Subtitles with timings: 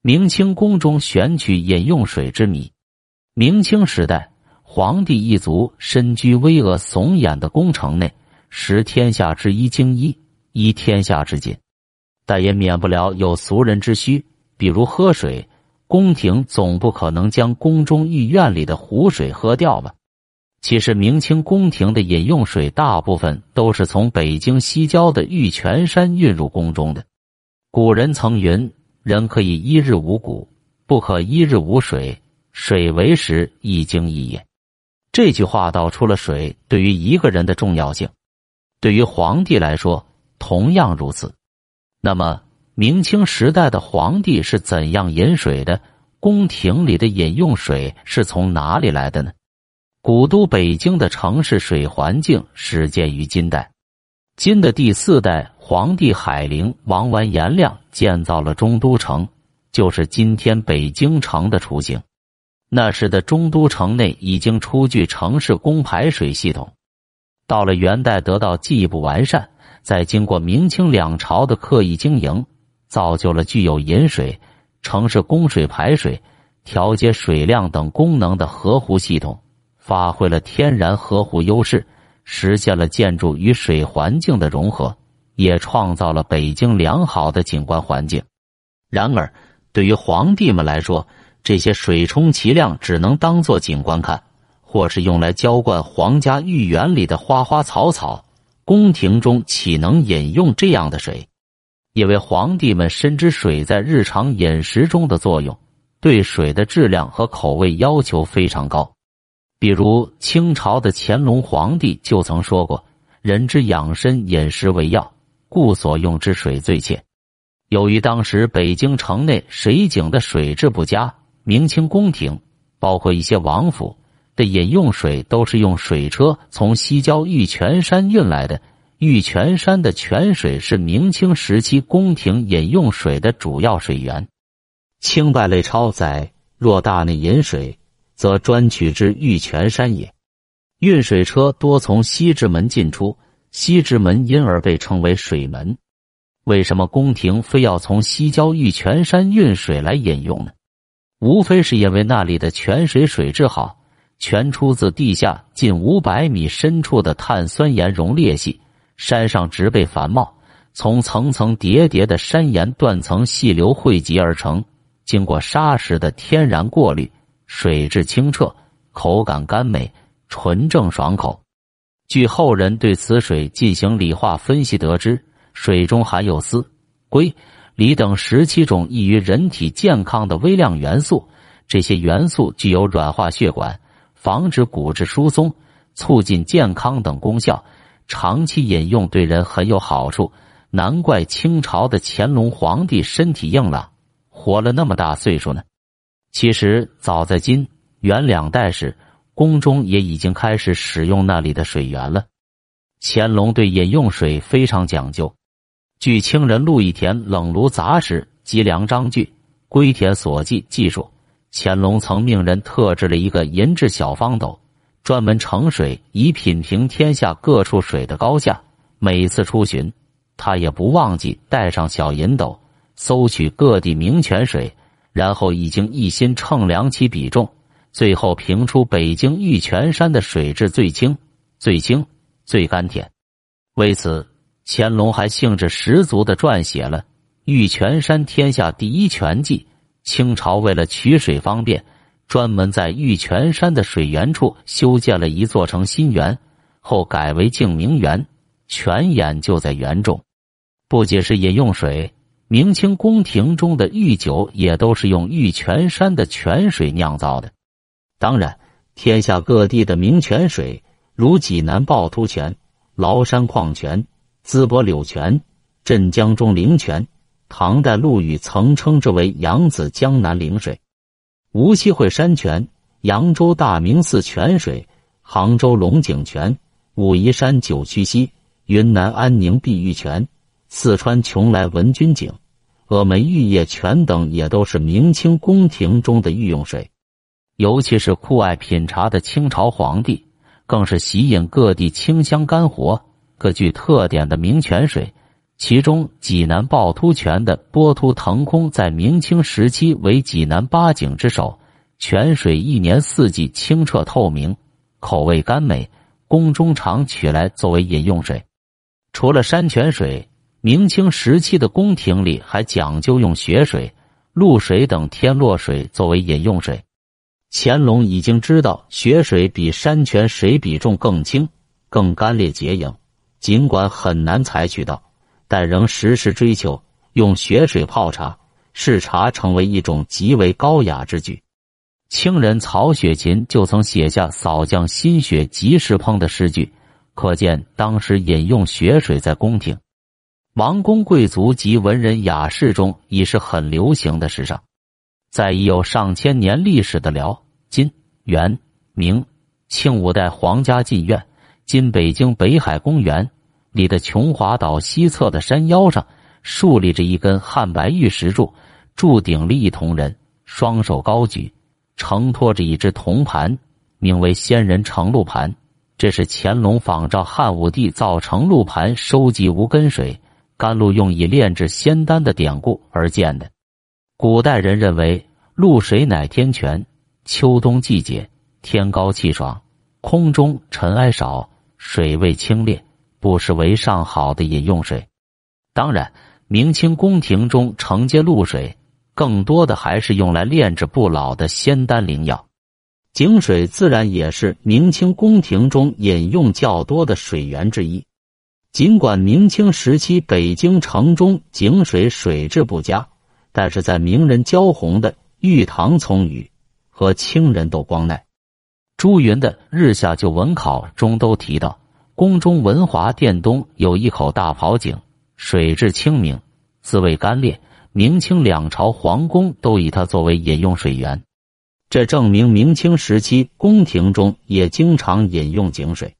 [0.00, 2.70] 明清宫中选取饮用水之谜。
[3.34, 4.30] 明清时代，
[4.62, 8.14] 皇帝一族身居巍峨耸眼的宫城内，
[8.48, 10.16] 食天下之一精衣，
[10.52, 11.56] 依天下之禁，
[12.24, 14.24] 但也免不了有俗人之需，
[14.56, 15.48] 比如喝水。
[15.88, 19.94] 宫廷总不可能将宫中御院里的湖水喝掉吧？
[20.60, 27.06] 其实，明清宫廷的饮用水大部分都是从北京西郊的玉泉山运入宫中的。
[27.70, 28.70] 古人曾云
[29.08, 30.46] ：“人可以一日无谷，
[30.86, 32.20] 不可一日无水。
[32.52, 34.44] 水为食，一精一也。”
[35.10, 38.10] 这句话道出了水对于一个人的重要性，
[38.80, 40.06] 对于皇帝来说
[40.38, 41.34] 同样如此。
[42.02, 42.42] 那么，
[42.74, 45.80] 明清时代的皇帝是怎样饮水的？
[46.20, 49.32] 宫廷里的饮用水是从哪里来的呢？
[50.02, 53.70] 古都北京的城市水环境始建于金代，
[54.38, 59.26] 金的第四代皇帝海陵王完颜亮建造了中都城，
[59.72, 62.00] 就是今天北京城的雏形。
[62.68, 66.72] 那时的中都城内已经初具城市供排水系统，
[67.48, 69.48] 到了元代得到进一步完善，
[69.82, 72.46] 再经过明清两朝的刻意经营，
[72.86, 74.38] 造就了具有饮水、
[74.82, 76.22] 城市供水排水、
[76.62, 79.40] 调节水量等功能的河湖系统。
[79.78, 81.84] 发挥了天然河湖优势，
[82.30, 84.94] 实现了建筑与水环境的融合，
[85.36, 88.22] 也创造了北京良好的景观环境。
[88.90, 89.32] 然而，
[89.72, 91.08] 对于皇帝们来说，
[91.42, 94.22] 这些水充其量只能当做景观看，
[94.60, 98.26] 或是用来浇灌皇家御园里的花花草草。
[98.66, 101.26] 宫廷中岂能饮用这样的水？
[101.94, 105.58] 因为皇帝们深知水在日常饮食中的作用，
[105.98, 108.92] 对水的质量和口味要求非常高。
[109.60, 112.84] 比如清朝的乾隆皇帝就曾说过
[113.22, 115.12] ：“人之养身饮食为要，
[115.48, 117.02] 故所用之水最切。”
[117.68, 122.40] 由于当时北京城内水井的水质不佳，明清宫廷
[122.78, 123.96] 包括一些王府
[124.36, 128.62] 的饮用水都是用水车从西郊玉泉山运来的。
[128.98, 134.28] 玉泉山的泉水是明清时期宫廷饮用水的主要水源。
[135.00, 137.78] 清代类钞载：“若大内饮水。”
[138.18, 140.12] 则专取之玉泉山也。
[140.80, 143.16] 运水车多从西直门进出，
[143.52, 145.78] 西直门因而被称为水门。
[146.44, 150.50] 为什么宫廷非要从西郊玉泉山运水来饮用呢？
[151.20, 153.78] 无非是因为那里的泉水水质好，
[154.18, 158.60] 泉出自地下近五百米深处的碳酸盐溶裂隙，
[158.96, 160.36] 山上植被繁茂，
[160.72, 164.64] 从层层叠叠的山岩断层细流汇集而成，
[165.04, 167.08] 经过砂石的天然过滤。
[167.48, 168.54] 水质清澈，
[168.92, 169.92] 口感甘美，
[170.28, 171.40] 纯正爽口。
[172.06, 176.70] 据后人对此水进行理化分析，得知水中含有丝、
[177.08, 177.34] 硅、
[177.74, 181.26] 锂等十七种易于人体健康的微量元素。
[181.66, 183.80] 这些元素具有软化血管、
[184.14, 185.54] 防止骨质疏松、
[185.94, 187.64] 促进健康等功效，
[188.06, 190.30] 长期饮用对人很有好处。
[190.70, 193.90] 难怪清朝的乾隆皇帝身体硬朗，
[194.28, 195.62] 活了那么大岁数呢。
[196.30, 197.66] 其实，早在金
[198.00, 198.96] 元两代时，
[199.34, 202.26] 宫中也已经开始使用那里的水源了。
[203.00, 205.32] 乾隆对饮用水非常讲究。
[205.98, 209.32] 据清人陆亦田《冷炉杂史》及粮章句
[209.68, 211.10] 归田所记记述，
[211.52, 214.58] 乾隆曾命人特制了一个银质小方斗，
[215.02, 218.60] 专门盛水，以品评天下各处水的高下。
[219.00, 219.92] 每次出巡，
[220.36, 222.60] 他也不忘记带上小银斗，
[222.96, 224.72] 搜取各地名泉水。
[225.18, 227.50] 然后已经一心称量其比重，
[227.90, 231.18] 最后评出北京玉泉山的水质最清、
[231.58, 232.06] 最清、
[232.44, 233.10] 最甘甜。
[233.74, 234.24] 为此，
[234.64, 237.00] 乾隆还兴致十足的撰写了
[237.46, 239.58] 《玉泉山天下第一泉记》。
[240.04, 241.84] 清朝为了取水方便，
[242.28, 246.38] 专门在玉泉山的水源处修建了一座城新园，
[246.78, 248.24] 后改为静明园，
[248.68, 250.22] 泉眼就在园中。
[250.88, 252.14] 不仅是饮用水。
[252.50, 257.52] 明清宫廷中的御酒也都是用玉泉山的泉水酿造的。
[258.18, 258.58] 当然，
[258.94, 260.82] 天下各地的名泉水，
[261.14, 262.56] 如济南趵突泉、
[262.96, 264.06] 崂山矿泉、
[264.46, 265.42] 淄博柳泉、
[265.84, 267.06] 镇江中灵泉，
[267.50, 270.76] 唐代陆羽曾称之为扬子江南陵水；
[271.52, 272.68] 无锡会山泉、
[273.02, 274.88] 扬州大明寺泉水、
[275.20, 276.58] 杭州龙井泉、
[276.94, 278.30] 武夷山九曲溪、
[278.64, 280.26] 云南安宁碧玉泉。
[280.68, 282.32] 四川邛崃文君井、
[282.86, 286.90] 峨眉玉液泉等也都是明清宫廷中的御用水，
[287.56, 290.26] 尤其是酷爱品茶的清朝皇帝，
[290.66, 293.02] 更是吸引各地清香干活、
[293.38, 295.14] 各具特点的名泉水。
[295.56, 301.58] 其中济南趵突泉的波突腾空，在明清时期为济南八景之首。
[301.98, 304.56] 泉水一年四季清澈透明，
[305.00, 305.90] 口味甘美，
[306.28, 308.44] 宫中常取来作为饮用水。
[309.12, 310.27] 除了山泉水，
[310.60, 313.94] 明清时期的宫廷里还讲究用雪水、
[314.32, 316.82] 露水等天落水作为饮用水。
[317.50, 321.48] 乾隆已经知道雪水比山泉水比重更轻、
[321.88, 322.92] 更干裂洁净，
[323.38, 325.02] 尽管很难采取到。
[325.46, 326.82] 但仍时时追求
[327.12, 328.36] 用雪水泡茶，
[328.74, 331.42] 视茶成为一种极为高雅之举。
[332.10, 336.72] 清人曹雪芹就曾写下“扫将新雪及时烹”的诗句，
[337.14, 339.78] 可见当时饮用雪水在宫廷、
[340.58, 344.60] 王公贵族及文人雅士中已是很流行的时尚。
[345.30, 347.40] 在已有上千年历史的辽、
[347.70, 347.88] 金、
[348.24, 348.58] 元、
[348.92, 349.24] 明、
[349.68, 351.24] 清五代皇家禁苑
[351.64, 353.30] （今北京北海公园）。
[353.70, 356.04] 里的琼华岛西侧的山腰上，
[356.42, 358.52] 竖立着一根汉白玉石柱，
[358.96, 361.52] 柱顶立一铜人，双手高举，
[361.94, 363.56] 承托着一只铜盘，
[364.00, 365.54] 名为“仙人盛露盘”。
[365.96, 370.20] 这是乾隆仿照汉武帝造成露盘，收集无根水、
[370.58, 373.50] 甘露用以炼制仙丹的典故而建的。
[374.18, 375.24] 古代人认为，
[375.54, 376.84] 露水乃天泉，
[377.24, 378.28] 秋冬季节
[378.60, 379.62] 天高气爽，
[380.02, 382.80] 空中尘埃少，水味清冽。
[383.20, 385.08] 不失为上好的饮用水。
[385.74, 386.12] 当然，
[386.46, 388.76] 明清宫廷中承接露水，
[389.12, 392.46] 更多的还是用来炼制不老的仙丹灵药。
[393.12, 398.04] 井水自然也是明清宫廷中饮用较多的水源之一。
[398.72, 403.08] 尽管明清时期北京城中井水水质不佳，
[403.52, 406.42] 但是在名人焦红的《玉堂葱语》
[406.90, 408.20] 和清人窦光鼐、
[408.96, 411.78] 朱云的《日下旧文考》中都提到。
[412.14, 414.98] 宫中文华殿东有一口大庖井，
[415.36, 416.40] 水质清明，
[416.82, 417.58] 滋味甘冽。
[417.92, 421.22] 明清两朝皇宫都以它作为饮用水源，
[421.88, 426.16] 这证明明清时期宫廷中也经常饮用井水。